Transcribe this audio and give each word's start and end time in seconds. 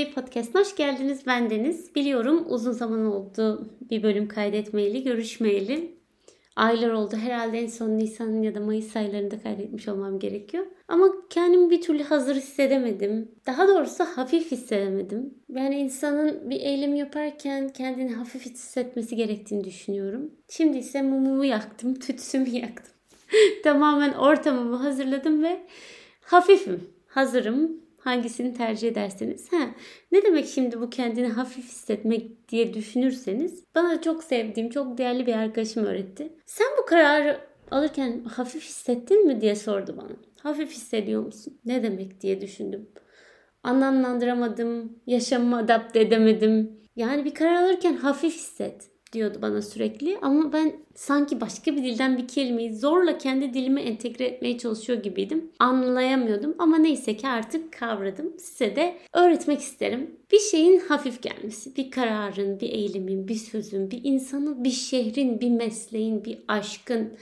Way 0.00 0.14
Podcast'ına 0.14 0.60
hoş 0.60 0.76
geldiniz. 0.76 1.26
Ben 1.26 1.50
Deniz. 1.50 1.94
Biliyorum 1.94 2.44
uzun 2.48 2.72
zaman 2.72 3.06
oldu 3.06 3.70
bir 3.90 4.02
bölüm 4.02 4.28
kaydetmeyeli, 4.28 5.04
görüşmeyeli. 5.04 5.96
Aylar 6.56 6.90
oldu. 6.90 7.16
Herhalde 7.16 7.58
en 7.58 7.66
son 7.66 7.98
Nisan 7.98 8.42
ya 8.42 8.54
da 8.54 8.60
Mayıs 8.60 8.96
aylarında 8.96 9.42
kaydetmiş 9.42 9.88
olmam 9.88 10.18
gerekiyor. 10.18 10.66
Ama 10.88 11.06
kendimi 11.30 11.70
bir 11.70 11.82
türlü 11.82 12.02
hazır 12.02 12.36
hissedemedim. 12.36 13.28
Daha 13.46 13.68
doğrusu 13.68 14.04
hafif 14.04 14.50
hissedemedim. 14.52 15.34
Yani 15.48 15.78
insanın 15.78 16.50
bir 16.50 16.60
eylem 16.60 16.94
yaparken 16.94 17.68
kendini 17.68 18.12
hafif 18.12 18.46
hissetmesi 18.46 19.16
gerektiğini 19.16 19.64
düşünüyorum. 19.64 20.30
Şimdi 20.48 20.78
ise 20.78 21.02
mumumu 21.02 21.44
yaktım, 21.44 21.94
tütsümü 21.94 22.48
yaktım. 22.48 22.94
Tamamen 23.64 24.12
ortamımı 24.12 24.76
hazırladım 24.76 25.42
ve 25.42 25.60
hafifim, 26.20 26.88
hazırım. 27.06 27.89
Hangisini 28.00 28.54
tercih 28.54 28.88
ederseniz. 28.88 29.52
Ha, 29.52 29.70
ne 30.12 30.22
demek 30.22 30.46
şimdi 30.46 30.80
bu 30.80 30.90
kendini 30.90 31.28
hafif 31.28 31.64
hissetmek 31.64 32.48
diye 32.48 32.74
düşünürseniz 32.74 33.64
bana 33.74 34.02
çok 34.02 34.24
sevdiğim, 34.24 34.70
çok 34.70 34.98
değerli 34.98 35.26
bir 35.26 35.34
arkadaşım 35.34 35.84
öğretti. 35.84 36.32
Sen 36.46 36.66
bu 36.78 36.86
kararı 36.86 37.40
alırken 37.70 38.24
hafif 38.24 38.62
hissettin 38.62 39.26
mi 39.26 39.40
diye 39.40 39.56
sordu 39.56 39.94
bana. 39.96 40.16
Hafif 40.42 40.70
hissediyor 40.70 41.22
musun? 41.22 41.60
Ne 41.64 41.82
demek 41.82 42.20
diye 42.20 42.40
düşündüm. 42.40 42.88
Anlamlandıramadım, 43.62 44.98
yaşamımı 45.06 45.56
adapte 45.56 46.00
edemedim. 46.00 46.80
Yani 46.96 47.24
bir 47.24 47.34
karar 47.34 47.62
alırken 47.62 47.96
hafif 47.96 48.34
hisset 48.34 48.89
diyordu 49.12 49.38
bana 49.42 49.62
sürekli 49.62 50.18
ama 50.22 50.52
ben 50.52 50.72
sanki 50.94 51.40
başka 51.40 51.76
bir 51.76 51.82
dilden 51.82 52.18
bir 52.18 52.28
kelimeyi 52.28 52.74
zorla 52.74 53.18
kendi 53.18 53.54
dilime 53.54 53.82
entegre 53.82 54.24
etmeye 54.24 54.58
çalışıyor 54.58 55.02
gibiydim. 55.02 55.50
Anlayamıyordum 55.58 56.54
ama 56.58 56.78
neyse 56.78 57.16
ki 57.16 57.28
artık 57.28 57.72
kavradım. 57.72 58.38
Size 58.38 58.76
de 58.76 58.96
öğretmek 59.12 59.60
isterim. 59.60 60.10
Bir 60.32 60.38
şeyin 60.38 60.80
hafif 60.80 61.22
gelmesi, 61.22 61.76
bir 61.76 61.90
kararın, 61.90 62.60
bir 62.60 62.70
eylemin, 62.70 63.28
bir 63.28 63.34
sözün, 63.34 63.90
bir 63.90 64.00
insanın, 64.04 64.64
bir 64.64 64.70
şehrin, 64.70 65.40
bir 65.40 65.50
mesleğin, 65.50 66.24
bir 66.24 66.38
aşkın 66.48 67.12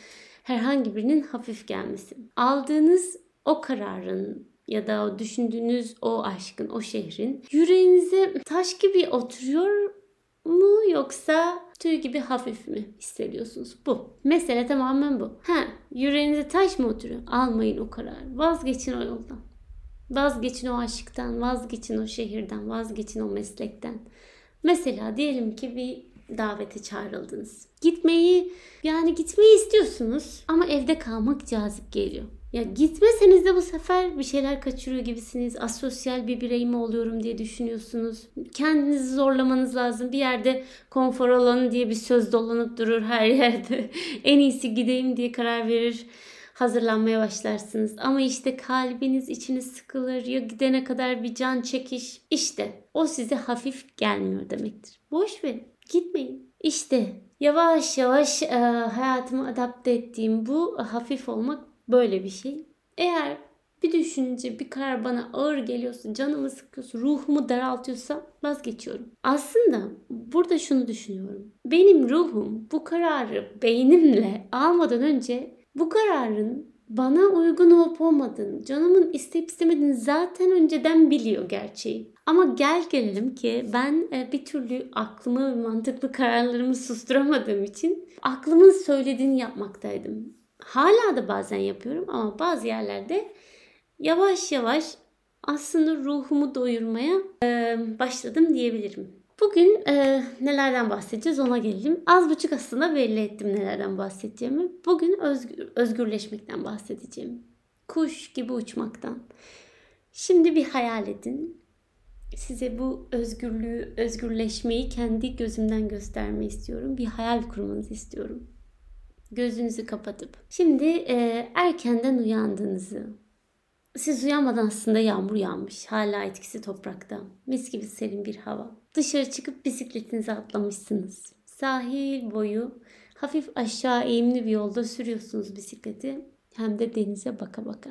herhangi 0.43 0.97
birinin 0.97 1.21
hafif 1.21 1.69
gelmesi. 1.69 2.17
Aldığınız 2.37 3.17
o 3.45 3.61
kararın 3.61 4.49
ya 4.69 4.87
da 4.87 5.05
o 5.05 5.19
düşündüğünüz 5.19 5.95
o 6.03 6.23
aşkın, 6.23 6.69
o 6.69 6.81
şehrin 6.81 7.45
yüreğinize 7.51 8.35
taş 8.47 8.79
gibi 8.79 9.09
oturuyor 9.09 9.98
mu 10.45 10.91
yoksa 10.91 11.59
tüy 11.79 12.01
gibi 12.01 12.19
hafif 12.19 12.69
mi 12.69 12.89
hissediyorsunuz? 13.01 13.77
Bu. 13.87 14.11
Mesele 14.25 14.67
tamamen 14.67 15.21
bu. 15.21 15.33
Ha, 15.43 15.65
yüreğinize 15.95 16.49
taş 16.49 16.79
mı 16.79 16.87
oturuyor? 16.87 17.21
Almayın 17.27 17.79
o 17.79 17.91
kararı. 17.91 18.39
Vazgeçin 18.39 18.93
o 18.93 19.05
yoldan. 19.05 19.41
Vazgeçin 20.11 20.69
o 20.69 20.79
aşktan, 20.79 21.41
vazgeçin 21.41 21.99
o 21.99 22.07
şehirden, 22.07 22.71
vazgeçin 22.71 23.21
o 23.21 23.27
meslekten. 23.27 23.99
Mesela 24.63 25.17
diyelim 25.17 25.57
ki 25.57 25.77
bir 25.77 26.09
davete 26.39 26.83
çağrıldınız. 26.83 27.69
Gitmeyi 27.81 28.53
yani 28.83 29.15
gitmeyi 29.15 29.57
istiyorsunuz 29.57 30.45
ama 30.49 30.67
evde 30.67 30.99
kalmak 30.99 31.47
cazip 31.47 31.93
geliyor. 31.93 32.25
Ya 32.53 32.63
gitmeseniz 32.63 33.45
de 33.45 33.55
bu 33.55 33.63
sefer 33.63 34.19
bir 34.19 34.25
şeyler 34.25 34.61
kaçırıyor 34.61 35.05
gibisiniz. 35.05 35.57
Asosyal 35.57 36.27
bir 36.27 36.41
birey 36.41 36.67
mi 36.67 36.77
oluyorum 36.77 37.23
diye 37.23 37.39
düşünüyorsunuz. 37.39 38.29
Kendinizi 38.55 39.15
zorlamanız 39.15 39.77
lazım. 39.77 40.13
Bir 40.13 40.19
yerde 40.19 40.65
konfor 40.91 41.29
alanı 41.29 41.71
diye 41.71 41.89
bir 41.89 41.95
söz 41.95 42.33
dolanıp 42.33 42.79
durur 42.79 43.03
her 43.03 43.27
yerde. 43.27 43.91
en 44.25 44.39
iyisi 44.39 44.75
gideyim 44.75 45.17
diye 45.17 45.33
karar 45.33 45.69
verir. 45.69 46.07
Hazırlanmaya 46.55 47.21
başlarsınız. 47.21 47.97
Ama 47.99 48.21
işte 48.21 48.57
kalbiniz 48.57 49.29
içiniz 49.29 49.73
sıkılır. 49.73 50.25
Ya 50.25 50.39
gidene 50.39 50.85
kadar 50.85 51.23
bir 51.23 51.35
can 51.35 51.63
çekiş. 51.63 52.23
İşte 52.31 52.85
o 52.95 53.07
size 53.07 53.35
hafif 53.35 53.97
gelmiyor 53.97 54.51
demektir. 54.51 55.01
Boş 55.11 55.45
verin. 55.45 55.63
Gitmeyin. 55.93 56.55
İşte 56.61 57.07
yavaş 57.41 57.99
yavaş 57.99 58.43
e, 58.43 58.47
hayatımı 58.95 59.49
adapte 59.49 59.91
ettiğim 59.91 60.47
bu 60.47 60.79
hafif 60.79 61.29
olmak 61.29 61.68
böyle 61.89 62.25
bir 62.25 62.29
şey. 62.29 62.67
Eğer 62.99 63.37
bir 63.83 63.93
düşünce, 63.93 64.59
bir 64.59 64.71
karar 64.71 65.05
bana 65.05 65.31
ağır 65.33 65.59
geliyorsa, 65.59 66.15
canımı 66.15 66.51
sıkıyorsa, 66.51 66.99
ruhumu 66.99 67.49
daraltıyorsa 67.49 68.27
vazgeçiyorum. 68.43 69.07
Aslında 69.23 69.83
burada 70.11 70.59
şunu 70.59 70.89
düşünüyorum. 70.89 71.53
Benim 71.67 72.09
ruhum 72.09 72.69
bu 72.73 72.85
kararı 72.85 73.53
beynimle 73.63 74.49
almadan 74.53 75.03
önce 75.03 75.55
bu 75.75 75.89
kararın 75.89 76.67
bana 76.89 77.21
uygun 77.21 77.71
olup 77.71 78.01
olmadığını, 78.01 78.65
canımın 78.65 79.13
isteyip 79.13 79.51
istemediğini 79.51 79.95
zaten 79.95 80.51
önceden 80.51 81.11
biliyor 81.11 81.49
gerçeği. 81.49 82.15
Ama 82.27 82.45
gel 82.45 82.85
gelelim 82.91 83.35
ki 83.35 83.67
ben 83.73 84.09
e, 84.13 84.33
bir 84.33 84.45
türlü 84.45 84.89
aklımı 84.93 85.51
ve 85.51 85.63
mantıklı 85.63 86.13
kararlarımı 86.13 86.75
susturamadığım 86.75 87.65
için 87.65 88.09
aklımın 88.23 88.71
söylediğini 88.71 89.39
yapmaktaydım. 89.39 90.38
Hala 90.65 91.17
da 91.17 91.29
bazen 91.29 91.57
yapıyorum 91.57 92.05
ama 92.09 92.39
bazı 92.39 92.67
yerlerde 92.67 93.33
yavaş 93.99 94.53
yavaş 94.53 94.95
aslında 95.43 95.97
ruhumu 95.97 96.55
doyurmaya 96.55 97.19
e, 97.43 97.79
başladım 97.99 98.55
diyebilirim. 98.55 99.19
Bugün 99.41 99.83
e, 99.89 100.25
nelerden 100.41 100.91
bahsedeceğiz 100.91 101.39
ona 101.39 101.59
gelelim. 101.59 102.01
Az 102.07 102.31
buçuk 102.31 102.53
aslında 102.53 102.95
belli 102.95 103.21
ettim 103.21 103.49
nelerden 103.49 103.99
bahsedeceğimi. 103.99 104.69
Bugün 104.87 105.19
özgür, 105.21 105.69
özgürleşmekten 105.77 106.65
bahsedeceğim. 106.65 107.43
Kuş 107.89 108.33
gibi 108.33 108.53
uçmaktan. 108.53 109.19
Şimdi 110.13 110.55
bir 110.55 110.65
hayal 110.65 111.09
edin. 111.09 111.61
Size 112.37 112.79
bu 112.79 113.09
özgürlüğü, 113.13 113.95
özgürleşmeyi 113.97 114.89
kendi 114.89 115.37
gözümden 115.37 115.89
göstermeyi 115.89 116.51
istiyorum. 116.51 116.97
Bir 116.97 117.07
hayal 117.07 117.43
kurmanızı 117.43 117.95
istiyorum. 117.95 118.49
Gözünüzü 119.33 119.87
kapatıp. 119.87 120.37
Şimdi 120.51 120.85
e, 120.85 121.49
erkenden 121.55 122.19
uyandığınızı, 122.19 123.07
siz 123.97 124.25
uyanmadan 124.25 124.67
aslında 124.67 124.99
yağmur 124.99 125.37
yağmış. 125.37 125.87
Hala 125.87 126.25
etkisi 126.25 126.61
toprakta. 126.61 127.21
Mis 127.47 127.71
gibi 127.71 127.87
serin 127.87 128.25
bir 128.25 128.37
hava. 128.37 128.77
Dışarı 128.95 129.31
çıkıp 129.31 129.65
bisikletinize 129.65 130.33
atlamışsınız. 130.33 131.33
Sahil 131.45 132.31
boyu 132.31 132.79
hafif 133.15 133.49
aşağı 133.55 134.05
eğimli 134.05 134.47
bir 134.47 134.51
yolda 134.51 134.85
sürüyorsunuz 134.85 135.57
bisikleti. 135.57 136.21
Hem 136.55 136.79
de 136.79 136.95
denize 136.95 137.41
baka 137.41 137.67
baka. 137.67 137.91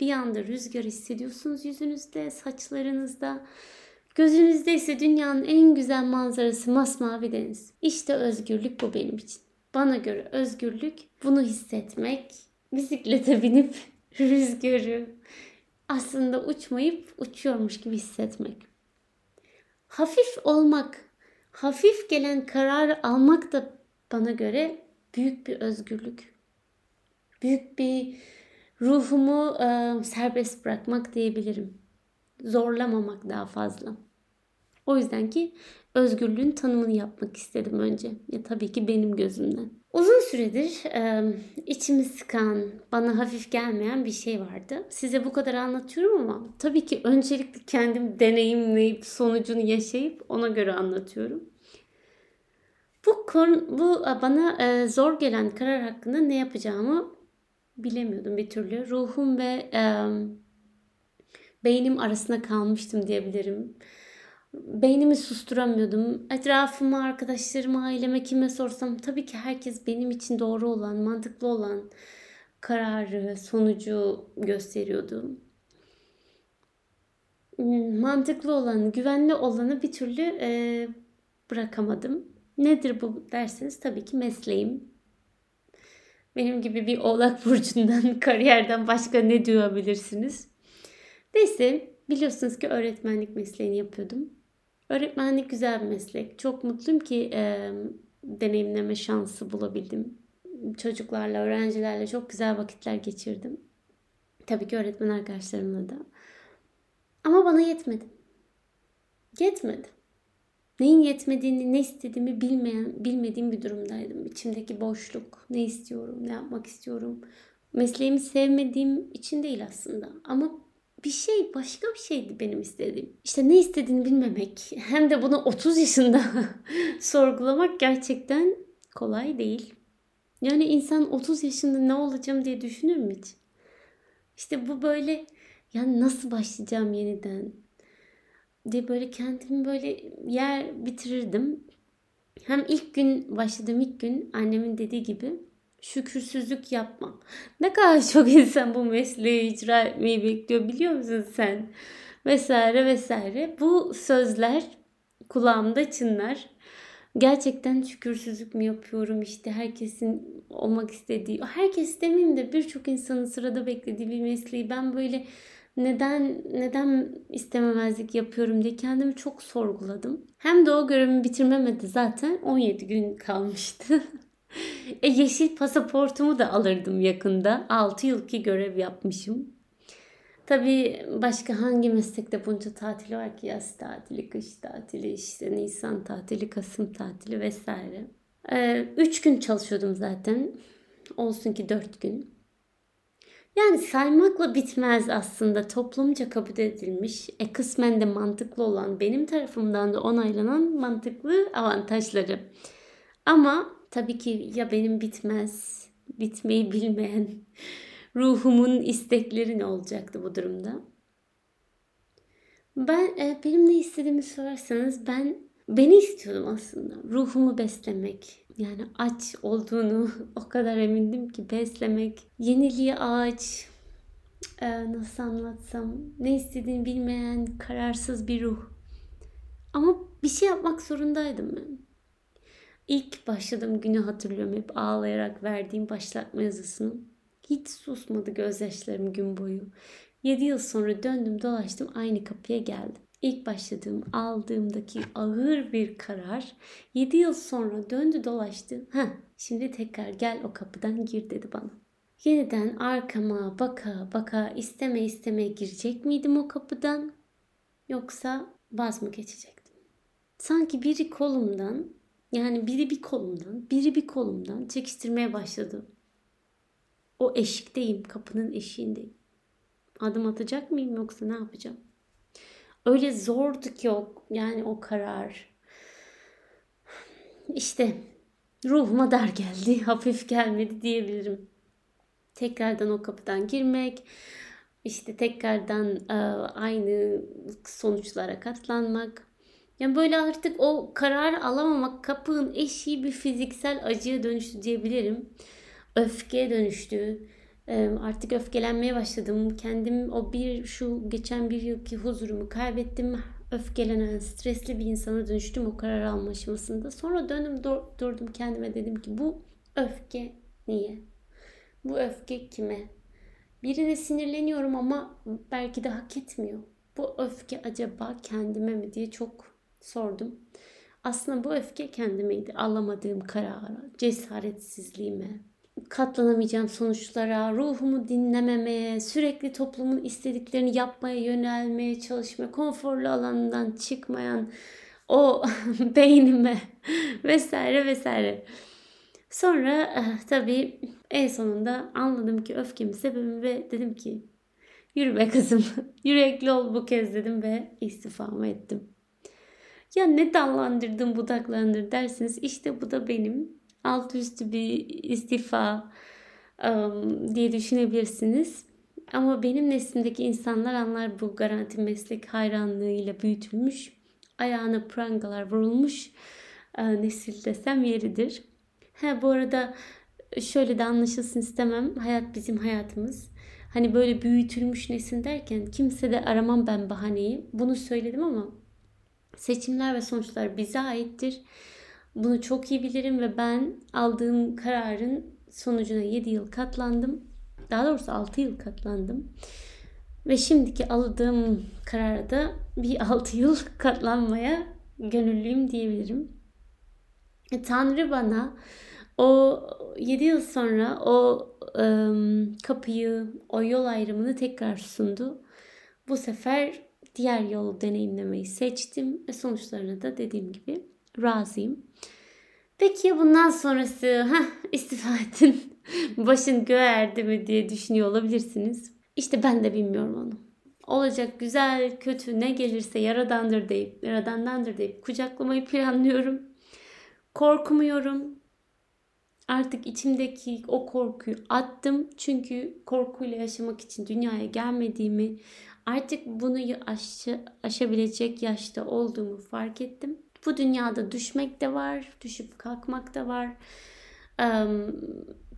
Bir 0.00 0.10
anda 0.10 0.44
rüzgar 0.44 0.84
hissediyorsunuz 0.84 1.64
yüzünüzde, 1.64 2.30
saçlarınızda. 2.30 3.46
Gözünüzde 4.14 4.74
ise 4.74 5.00
dünyanın 5.00 5.44
en 5.44 5.74
güzel 5.74 6.04
manzarası 6.04 6.70
masmavi 6.70 7.32
deniz. 7.32 7.72
İşte 7.82 8.14
özgürlük 8.14 8.80
bu 8.80 8.94
benim 8.94 9.16
için. 9.16 9.40
Bana 9.74 9.96
göre 9.96 10.28
özgürlük 10.32 10.98
bunu 11.24 11.42
hissetmek, 11.42 12.34
bisiklete 12.72 13.42
binip 13.42 13.74
rüzgarı 14.20 15.06
aslında 15.88 16.44
uçmayıp 16.44 17.14
uçuyormuş 17.18 17.80
gibi 17.80 17.96
hissetmek. 17.96 18.56
Hafif 19.88 20.38
olmak, 20.44 21.04
hafif 21.50 22.10
gelen 22.10 22.46
kararı 22.46 23.06
almak 23.06 23.52
da 23.52 23.72
bana 24.12 24.30
göre 24.30 24.84
büyük 25.16 25.46
bir 25.46 25.60
özgürlük. 25.60 26.34
Büyük 27.42 27.78
bir 27.78 28.16
ruhumu 28.80 29.56
e, 29.60 30.04
serbest 30.04 30.64
bırakmak 30.64 31.14
diyebilirim. 31.14 31.78
Zorlamamak 32.44 33.28
daha 33.28 33.46
fazla. 33.46 33.96
O 34.86 34.96
yüzden 34.96 35.30
ki 35.30 35.54
özgürlüğün 35.94 36.50
tanımını 36.50 36.92
yapmak 36.92 37.36
istedim 37.36 37.78
önce. 37.78 38.10
Ya 38.32 38.42
tabii 38.42 38.72
ki 38.72 38.88
benim 38.88 39.16
gözümden. 39.16 39.70
Uzun 39.92 40.20
süredir 40.30 40.84
e, 40.94 41.34
içimi 41.66 42.04
sıkan, 42.04 42.64
bana 42.92 43.18
hafif 43.18 43.50
gelmeyen 43.50 44.04
bir 44.04 44.10
şey 44.10 44.40
vardı. 44.40 44.84
Size 44.88 45.24
bu 45.24 45.32
kadar 45.32 45.54
anlatıyorum 45.54 46.20
ama 46.20 46.48
tabii 46.58 46.86
ki 46.86 47.00
öncelikle 47.04 47.60
kendim 47.66 48.18
deneyimleyip 48.20 49.06
sonucunu 49.06 49.60
yaşayıp 49.60 50.24
ona 50.28 50.48
göre 50.48 50.72
anlatıyorum. 50.72 51.44
Bu 53.06 53.26
konu, 53.26 53.78
bu 53.78 54.02
bana 54.22 54.62
e, 54.62 54.88
zor 54.88 55.18
gelen 55.18 55.50
karar 55.50 55.82
hakkında 55.82 56.18
ne 56.18 56.36
yapacağımı 56.36 57.14
bilemiyordum 57.76 58.36
bir 58.36 58.50
türlü. 58.50 58.90
Ruhum 58.90 59.38
ve 59.38 59.70
e, 59.74 59.82
beynim 61.64 61.98
arasında 61.98 62.42
kalmıştım 62.42 63.06
diyebilirim 63.06 63.74
beynimi 64.54 65.16
susturamıyordum. 65.16 66.26
Etrafıma, 66.30 67.02
arkadaşlarıma, 67.02 67.84
aileme 67.84 68.22
kime 68.22 68.48
sorsam 68.48 68.96
tabii 68.96 69.26
ki 69.26 69.36
herkes 69.36 69.86
benim 69.86 70.10
için 70.10 70.38
doğru 70.38 70.68
olan, 70.68 70.96
mantıklı 70.96 71.48
olan 71.48 71.90
kararı, 72.60 73.36
sonucu 73.36 74.26
gösteriyordu. 74.36 75.40
Mantıklı 78.00 78.54
olan, 78.54 78.92
güvenli 78.92 79.34
olanı 79.34 79.82
bir 79.82 79.92
türlü 79.92 80.22
e, 80.40 80.88
bırakamadım. 81.50 82.24
Nedir 82.58 83.00
bu 83.00 83.28
derseniz 83.32 83.80
tabii 83.80 84.04
ki 84.04 84.16
mesleğim. 84.16 84.92
Benim 86.36 86.62
gibi 86.62 86.86
bir 86.86 86.98
oğlak 86.98 87.44
burcundan, 87.46 88.20
kariyerden 88.20 88.86
başka 88.86 89.18
ne 89.18 89.44
duyabilirsiniz? 89.44 90.48
Neyse 91.34 91.90
biliyorsunuz 92.10 92.58
ki 92.58 92.68
öğretmenlik 92.68 93.36
mesleğini 93.36 93.76
yapıyordum. 93.76 94.41
Öğretmenlik 94.92 95.50
güzel 95.50 95.80
bir 95.80 95.86
meslek. 95.86 96.38
Çok 96.38 96.64
mutluyum 96.64 97.00
ki 97.00 97.30
e, 97.32 97.70
deneyimleme 98.24 98.94
şansı 98.94 99.52
bulabildim. 99.52 100.18
Çocuklarla, 100.78 101.38
öğrencilerle 101.38 102.06
çok 102.06 102.30
güzel 102.30 102.58
vakitler 102.58 102.94
geçirdim. 102.94 103.60
Tabii 104.46 104.68
ki 104.68 104.76
öğretmen 104.76 105.08
arkadaşlarımla 105.08 105.88
da. 105.88 105.94
Ama 107.24 107.44
bana 107.44 107.60
yetmedi. 107.60 108.04
Yetmedi. 109.40 109.88
Neyin 110.80 111.00
yetmediğini, 111.00 111.72
ne 111.72 111.80
istediğimi 111.80 112.40
bilmeyen, 112.40 113.04
bilmediğim 113.04 113.52
bir 113.52 113.62
durumdaydım. 113.62 114.26
İçimdeki 114.26 114.80
boşluk, 114.80 115.46
ne 115.50 115.64
istiyorum, 115.64 116.18
ne 116.26 116.32
yapmak 116.32 116.66
istiyorum. 116.66 117.20
Mesleğimi 117.72 118.20
sevmediğim 118.20 119.10
için 119.12 119.42
değil 119.42 119.64
aslında. 119.64 120.08
Ama 120.24 120.52
bir 121.04 121.10
şey 121.10 121.54
başka 121.54 121.88
bir 121.94 121.98
şeydi 121.98 122.40
benim 122.40 122.60
istediğim. 122.60 123.12
İşte 123.24 123.48
ne 123.48 123.58
istediğini 123.58 124.04
bilmemek 124.04 124.70
hem 124.76 125.10
de 125.10 125.22
bunu 125.22 125.36
30 125.36 125.78
yaşında 125.78 126.22
sorgulamak 127.00 127.80
gerçekten 127.80 128.56
kolay 128.94 129.38
değil. 129.38 129.74
Yani 130.40 130.64
insan 130.64 131.12
30 131.12 131.42
yaşında 131.44 131.78
ne 131.78 131.94
olacağım 131.94 132.44
diye 132.44 132.60
düşünür 132.60 132.96
mü 132.96 133.14
hiç? 133.14 133.34
İşte 134.36 134.68
bu 134.68 134.82
böyle 134.82 135.26
yani 135.74 136.00
nasıl 136.00 136.30
başlayacağım 136.30 136.92
yeniden 136.92 137.52
diye 138.70 138.88
böyle 138.88 139.10
kendimi 139.10 139.64
böyle 139.64 140.00
yer 140.26 140.86
bitirirdim. 140.86 141.64
Hem 142.44 142.64
ilk 142.68 142.94
gün 142.94 143.36
başladığım 143.36 143.80
ilk 143.80 144.00
gün 144.00 144.30
annemin 144.32 144.78
dediği 144.78 145.02
gibi 145.02 145.32
şükürsüzlük 145.82 146.72
yapma. 146.72 147.20
Ne 147.60 147.72
kadar 147.72 148.02
çok 148.12 148.28
insan 148.28 148.74
bu 148.74 148.84
mesleği 148.84 149.52
icra 149.52 149.82
etmeyi 149.82 150.22
bekliyor 150.22 150.68
biliyor 150.68 150.92
musun 150.92 151.26
sen? 151.34 151.66
Vesaire 152.26 152.86
vesaire. 152.86 153.56
Bu 153.60 153.94
sözler 153.94 154.62
kulağımda 155.28 155.90
çınlar. 155.90 156.50
Gerçekten 157.18 157.82
şükürsüzlük 157.82 158.54
mü 158.54 158.64
yapıyorum 158.64 159.22
işte 159.22 159.52
herkesin 159.52 160.44
olmak 160.50 160.90
istediği, 160.90 161.40
herkes 161.42 162.00
demeyeyim 162.00 162.36
de 162.36 162.52
birçok 162.52 162.88
insanın 162.88 163.24
sırada 163.24 163.66
beklediği 163.66 164.10
bir 164.10 164.20
mesleği 164.20 164.70
ben 164.70 164.94
böyle 164.94 165.26
neden 165.76 166.42
neden 166.52 167.14
istememezlik 167.28 168.14
yapıyorum 168.14 168.64
diye 168.64 168.76
kendimi 168.76 169.14
çok 169.16 169.42
sorguladım. 169.42 170.26
Hem 170.38 170.66
de 170.66 170.70
o 170.70 170.86
görevimi 170.86 171.24
bitirmemedi 171.24 171.86
zaten 171.88 172.38
17 172.42 172.86
gün 172.86 173.16
kalmıştı. 173.16 174.02
e 175.02 175.08
yeşil 175.08 175.56
pasaportumu 175.56 176.38
da 176.38 176.52
alırdım 176.52 177.00
yakında. 177.00 177.66
6 177.68 178.06
yıl 178.06 178.28
ki 178.28 178.42
görev 178.42 178.76
yapmışım. 178.76 179.46
Tabii 180.46 181.06
başka 181.22 181.60
hangi 181.62 181.90
meslekte 181.90 182.46
bunca 182.46 182.74
tatil 182.74 183.14
var 183.14 183.36
ki 183.36 183.46
yaz 183.46 183.76
tatili, 183.76 184.28
kış 184.28 184.54
tatili, 184.54 185.12
işte 185.12 185.52
Nisan 185.52 186.04
tatili, 186.04 186.50
Kasım 186.50 186.92
tatili 186.92 187.40
vesaire. 187.40 188.06
Ee, 188.52 188.88
üç 188.96 189.20
gün 189.20 189.40
çalışıyordum 189.40 189.94
zaten. 189.94 190.52
Olsun 191.16 191.52
ki 191.52 191.68
dört 191.68 192.00
gün. 192.00 192.34
Yani 193.56 193.78
saymakla 193.78 194.54
bitmez 194.54 195.08
aslında 195.08 195.68
toplumca 195.68 196.30
kabul 196.30 196.58
edilmiş, 196.58 197.30
e 197.38 197.52
kısmen 197.52 198.00
de 198.00 198.04
mantıklı 198.04 198.64
olan 198.64 199.00
benim 199.00 199.26
tarafımdan 199.26 199.94
da 199.94 200.00
onaylanan 200.00 200.62
mantıklı 200.62 201.50
avantajları. 201.54 202.40
Ama 203.26 203.81
tabii 203.92 204.18
ki 204.18 204.50
ya 204.54 204.70
benim 204.70 205.00
bitmez, 205.00 205.86
bitmeyi 206.08 206.72
bilmeyen 206.72 207.28
ruhumun 208.16 208.82
istekleri 208.82 209.58
ne 209.58 209.64
olacaktı 209.64 210.22
bu 210.24 210.34
durumda? 210.34 210.80
Ben 212.76 213.18
e, 213.18 213.40
benim 213.44 213.66
ne 213.66 213.78
istediğimi 213.78 214.22
sorarsanız 214.22 215.06
ben 215.06 215.36
beni 215.68 215.96
istiyordum 215.96 216.46
aslında. 216.48 216.94
Ruhumu 217.10 217.58
beslemek. 217.58 218.46
Yani 218.58 218.84
aç 218.98 219.34
olduğunu 219.42 220.10
o 220.36 220.48
kadar 220.48 220.76
emindim 220.76 221.28
ki 221.28 221.50
beslemek. 221.50 222.26
Yeniliğe 222.38 222.96
aç. 222.96 223.68
E, 224.60 224.92
nasıl 224.92 225.22
anlatsam. 225.22 225.96
Ne 226.18 226.36
istediğini 226.36 226.84
bilmeyen 226.84 227.58
kararsız 227.58 228.26
bir 228.26 228.42
ruh. 228.42 228.70
Ama 229.72 229.96
bir 230.22 230.28
şey 230.28 230.48
yapmak 230.48 230.82
zorundaydım 230.82 231.56
ben. 231.56 231.81
İlk 232.88 233.26
başladığım 233.26 233.80
günü 233.80 233.98
hatırlıyorum 233.98 234.56
hep 234.56 234.78
ağlayarak 234.78 235.42
verdiğim 235.42 235.88
başlatma 235.88 236.42
yazısını. 236.42 236.94
Hiç 237.50 237.68
susmadı 237.68 238.30
gözyaşlarım 238.30 239.12
gün 239.12 239.36
boyu. 239.36 239.60
7 240.22 240.44
yıl 240.44 240.58
sonra 240.58 241.02
döndüm 241.02 241.42
dolaştım 241.42 241.88
aynı 241.94 242.24
kapıya 242.24 242.58
geldim. 242.58 243.02
İlk 243.22 243.46
başladığım 243.46 244.02
aldığımdaki 244.12 245.00
ağır 245.14 245.72
bir 245.72 245.98
karar 245.98 246.52
7 246.94 247.16
yıl 247.16 247.32
sonra 247.32 247.90
döndü 247.90 248.24
dolaştı. 248.24 248.86
Ha, 248.92 249.06
şimdi 249.36 249.70
tekrar 249.70 250.08
gel 250.08 250.40
o 250.44 250.52
kapıdan 250.52 251.04
gir 251.04 251.30
dedi 251.30 251.48
bana. 251.52 251.70
Yeniden 252.24 252.76
arkama 252.76 253.58
baka 253.58 254.08
baka 254.14 254.48
isteme 254.48 255.04
isteme 255.04 255.48
girecek 255.48 256.04
miydim 256.04 256.36
o 256.36 256.48
kapıdan? 256.48 257.12
Yoksa 257.88 258.54
vaz 258.72 259.02
mı 259.02 259.12
geçecektim? 259.12 259.74
Sanki 260.38 260.82
biri 260.82 261.10
kolumdan 261.10 261.86
yani 262.32 262.66
biri 262.66 262.90
bir 262.90 263.02
kolumdan, 263.02 263.70
biri 263.70 263.94
bir 263.94 264.06
kolumdan 264.06 264.68
çekiştirmeye 264.68 265.32
başladı. 265.32 265.86
O 267.18 267.32
eşikteyim, 267.36 268.02
kapının 268.02 268.52
eşiğindeyim. 268.52 269.14
Adım 270.00 270.26
atacak 270.26 270.70
mıyım 270.70 270.96
yoksa 270.96 271.26
ne 271.26 271.34
yapacağım? 271.34 271.76
Öyle 272.86 273.12
zordu 273.12 273.74
ki 273.74 273.90
o 273.90 274.14
yani 274.30 274.64
o 274.64 274.80
karar. 274.80 275.52
İşte 277.54 277.96
ruhuma 278.64 279.10
dar 279.10 279.28
geldi, 279.28 279.80
hafif 279.84 280.28
gelmedi 280.28 280.82
diyebilirim. 280.82 281.50
Tekrardan 282.34 282.90
o 282.90 283.02
kapıdan 283.02 283.46
girmek, 283.46 284.04
işte 284.84 285.16
tekrardan 285.16 285.96
e, 286.08 286.12
aynı 286.54 287.22
sonuçlara 287.64 288.40
katlanmak. 288.40 289.31
Yani 289.80 289.96
böyle 289.96 290.18
artık 290.18 290.60
o 290.60 290.92
karar 290.94 291.34
alamamak 291.34 292.04
kapının 292.04 292.54
eşiği 292.54 293.04
bir 293.04 293.10
fiziksel 293.10 293.80
acıya 293.84 294.22
dönüştü 294.22 294.62
diyebilirim. 294.62 295.28
Öfkeye 295.96 296.50
dönüştü. 296.50 297.28
Artık 298.00 298.32
öfkelenmeye 298.32 298.94
başladım. 298.94 299.56
Kendim 299.56 300.12
o 300.12 300.32
bir 300.32 300.64
şu 300.64 301.08
geçen 301.08 301.50
bir 301.50 301.62
yılki 301.62 301.96
huzurumu 301.96 302.48
kaybettim. 302.48 303.22
Öfkelenen, 303.50 304.18
stresli 304.18 304.78
bir 304.78 304.84
insana 304.84 305.28
dönüştüm 305.28 305.66
o 305.66 305.76
karar 305.76 306.02
alma 306.02 306.30
aşamasında. 306.30 306.90
Sonra 306.90 307.28
döndüm 307.28 307.64
durdum 307.98 308.32
kendime 308.32 308.74
dedim 308.74 309.02
ki 309.02 309.18
bu 309.18 309.42
öfke 309.76 310.32
niye? 310.68 310.98
Bu 311.84 311.98
öfke 311.98 312.48
kime? 312.48 312.78
Birine 313.62 313.96
sinirleniyorum 313.96 314.76
ama 314.76 315.18
belki 315.50 315.84
de 315.84 315.88
hak 315.88 316.16
etmiyor. 316.16 316.58
Bu 316.96 317.14
öfke 317.18 317.62
acaba 317.62 318.16
kendime 318.22 318.74
mi 318.74 318.92
diye 318.94 319.10
çok 319.10 319.51
sordum. 319.82 320.40
Aslında 321.04 321.44
bu 321.44 321.54
öfke 321.54 321.90
kendimeydi. 321.90 322.52
Alamadığım 322.52 323.20
karara, 323.20 323.82
cesaretsizliğime, 323.98 325.40
katlanamayacağım 325.88 326.68
sonuçlara, 326.68 327.52
ruhumu 327.52 328.08
dinlememeye, 328.08 329.00
sürekli 329.00 329.52
toplumun 329.52 330.04
istediklerini 330.04 330.76
yapmaya 330.76 331.16
yönelmeye 331.16 332.00
çalışmaya, 332.00 332.50
konforlu 332.50 333.08
alanından 333.08 333.70
çıkmayan 333.72 334.50
o 335.08 335.42
beynime 335.96 336.58
vesaire 337.24 337.86
vesaire. 337.86 338.44
Sonra 339.30 339.82
eh, 339.96 340.26
tabii 340.28 340.80
en 341.10 341.28
sonunda 341.28 341.90
anladım 341.94 342.44
ki 342.44 342.54
öfkemin 342.54 342.92
sebebi 342.92 343.42
ve 343.42 343.70
dedim 343.70 343.94
ki 343.94 344.26
yürü 344.94 345.16
be 345.16 345.28
kızım 345.28 345.64
yürekli 346.04 346.52
ol 346.52 346.74
bu 346.74 346.86
kez 346.86 347.14
dedim 347.14 347.42
ve 347.42 347.76
istifamı 347.80 348.46
ettim. 348.46 348.94
Ya 349.94 350.06
ne 350.06 350.34
dallandırdın 350.34 351.16
budaklandır 351.16 351.92
dersiniz. 351.92 352.38
İşte 352.38 352.80
bu 352.80 352.90
da 352.90 353.08
benim 353.08 353.48
alt 353.84 354.14
üstü 354.14 354.52
bir 354.52 354.88
istifa 354.88 355.92
um, 356.64 357.34
diye 357.34 357.52
düşünebilirsiniz. 357.52 358.66
Ama 359.12 359.42
benim 359.42 359.70
neslimdeki 359.70 360.24
insanlar 360.24 360.74
anlar 360.74 361.20
bu 361.20 361.36
garanti 361.36 361.80
meslek 361.80 362.34
hayranlığıyla 362.34 363.20
büyütülmüş, 363.20 363.92
ayağına 364.38 364.86
prangalar 364.88 365.50
vurulmuş 365.50 366.10
e, 366.78 367.02
nesil 367.02 367.44
desem 367.44 367.84
yeridir. 367.84 368.42
Ha 368.94 369.22
bu 369.22 369.28
arada 369.28 369.74
şöyle 370.40 370.78
de 370.78 370.84
anlaşılsın 370.84 371.40
istemem. 371.40 371.94
Hayat 371.94 372.34
bizim 372.34 372.56
hayatımız. 372.56 373.32
Hani 373.74 373.94
böyle 373.94 374.22
büyütülmüş 374.22 374.90
nesil 374.90 375.24
derken 375.24 375.66
kimse 375.66 376.10
de 376.10 376.24
aramam 376.24 376.66
ben 376.66 376.90
bahaneyi. 376.90 377.50
Bunu 377.52 377.76
söyledim 377.76 378.22
ama 378.24 378.61
Seçimler 379.36 379.94
ve 379.94 380.00
sonuçlar 380.00 380.56
bize 380.56 380.80
aittir. 380.80 381.40
Bunu 382.14 382.40
çok 382.40 382.70
iyi 382.70 382.82
bilirim 382.82 383.20
ve 383.20 383.36
ben 383.36 383.74
aldığım 383.92 384.56
kararın 384.56 385.26
sonucuna 385.50 386.00
7 386.00 386.30
yıl 386.30 386.50
katlandım. 386.50 387.24
Daha 387.70 387.86
doğrusu 387.86 388.12
6 388.12 388.40
yıl 388.40 388.58
katlandım. 388.58 389.32
Ve 390.26 390.36
şimdiki 390.36 390.88
aldığım 390.88 391.66
karara 391.86 392.30
da 392.30 392.52
bir 392.76 393.00
6 393.12 393.36
yıl 393.36 393.56
katlanmaya 393.78 394.66
gönüllüyüm 394.98 395.70
diyebilirim. 395.70 396.32
E, 397.52 397.62
Tanrı 397.62 398.10
bana 398.10 398.56
o 399.18 399.60
7 399.98 400.24
yıl 400.24 400.40
sonra 400.40 400.98
o 401.00 401.48
e, 401.78 401.84
kapıyı, 402.62 403.26
o 403.48 403.62
yol 403.62 403.84
ayrımını 403.84 404.36
tekrar 404.36 404.76
sundu. 404.76 405.42
Bu 406.08 406.16
sefer 406.16 406.82
diğer 407.14 407.40
yolu 407.40 407.80
deneyimlemeyi 407.80 408.46
seçtim 408.46 409.22
ve 409.28 409.32
sonuçlarına 409.32 410.02
da 410.02 410.16
dediğim 410.16 410.52
gibi 410.52 410.84
razıyım. 411.22 411.86
Peki 412.78 413.16
bundan 413.18 413.50
sonrası 413.50 414.06
heh, 414.06 414.72
istifa 414.72 415.16
ettin 415.16 415.74
başın 416.16 416.64
göğe 416.64 417.06
mi 417.16 417.46
diye 417.46 417.68
düşünüyor 417.68 418.08
olabilirsiniz. 418.08 418.92
İşte 419.16 419.42
ben 419.42 419.64
de 419.64 419.74
bilmiyorum 419.74 420.14
onu. 420.14 420.32
Olacak 420.86 421.40
güzel 421.40 421.96
kötü 422.00 422.40
ne 422.40 422.50
gelirse 422.50 422.98
yaradandır 422.98 423.68
deyip 423.68 424.04
yaradandandır 424.04 424.76
deyip 424.76 425.02
kucaklamayı 425.02 425.64
planlıyorum. 425.64 426.42
Korkmuyorum. 427.34 428.42
Artık 429.48 429.86
içimdeki 429.86 430.62
o 430.68 430.86
korkuyu 430.86 431.36
attım. 431.48 432.10
Çünkü 432.16 432.82
korkuyla 432.86 433.36
yaşamak 433.36 433.80
için 433.80 434.06
dünyaya 434.06 434.46
gelmediğimi, 434.46 435.36
artık 435.86 436.26
bunu 436.26 436.58
aşı, 436.86 437.40
aşabilecek 437.62 438.42
yaşta 438.42 438.86
olduğumu 438.86 439.36
fark 439.36 439.80
ettim. 439.80 440.18
Bu 440.46 440.56
dünyada 440.56 441.12
düşmek 441.12 441.60
de 441.60 441.72
var, 441.72 442.12
düşüp 442.20 442.58
kalkmak 442.58 443.14
da 443.14 443.28
var. 443.28 443.48
Um, 444.42 444.96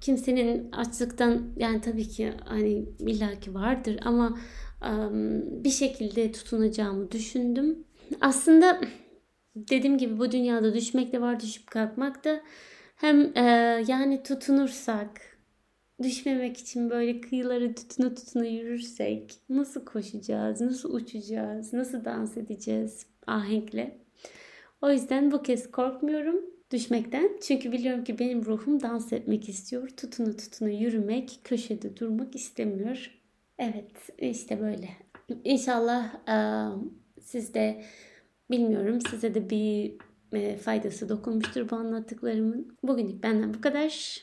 kimsenin 0.01 0.73
açlıktan 0.73 1.43
yani 1.57 1.81
tabii 1.81 2.09
ki 2.09 2.33
hani 2.45 2.85
illaki 2.99 3.55
vardır 3.55 4.01
ama 4.05 4.39
um, 4.83 5.65
bir 5.65 5.71
şekilde 5.71 6.33
tutunacağımı 6.33 7.11
düşündüm. 7.11 7.85
Aslında 8.21 8.81
dediğim 9.57 9.99
gibi 9.99 10.19
bu 10.19 10.33
dünyada 10.33 10.75
düşmek 10.75 11.13
de 11.13 11.21
var, 11.21 11.41
düşüp 11.41 11.71
kalkmak 11.71 12.25
da 12.25 12.41
hem 12.97 13.37
e, 13.37 13.41
yani 13.89 14.23
tutunursak, 14.23 15.34
düşmemek 16.03 16.57
için 16.57 16.91
böyle 16.91 17.21
kıyıları 17.21 17.75
tutuna 17.75 18.15
tutuna 18.15 18.47
yürürsek 18.47 19.35
nasıl 19.49 19.85
koşacağız, 19.85 20.61
nasıl 20.61 20.95
uçacağız, 20.95 21.73
nasıl 21.73 22.05
dans 22.05 22.37
edeceğiz 22.37 23.07
ahenkle. 23.27 23.99
O 24.83 24.91
yüzden 24.91 25.31
bu 25.33 25.43
kez 25.43 25.71
korkmuyorum 25.71 26.37
düşmekten. 26.71 27.31
Çünkü 27.43 27.73
biliyorum 27.73 28.05
ki 28.05 28.19
benim 28.19 28.45
ruhum 28.45 28.83
dans 28.83 29.13
etmek 29.13 29.49
istiyor. 29.49 29.89
Tutunu 29.89 30.37
tutunu 30.37 30.71
yürümek, 30.71 31.41
köşede 31.45 31.97
durmak 31.97 32.35
istemiyor. 32.35 33.11
Evet 33.59 33.91
işte 34.19 34.61
böyle. 34.61 34.89
İnşallah 35.45 36.15
siz 37.21 37.55
de 37.55 37.83
bilmiyorum 38.51 38.99
size 39.11 39.35
de 39.35 39.51
bir 39.51 39.95
faydası 40.59 41.09
dokunmuştur 41.09 41.71
bu 41.71 41.77
anlattıklarımın. 41.77 42.77
Bugünlük 42.83 43.23
benden 43.23 43.55
bu 43.55 43.61
kadar. 43.61 44.23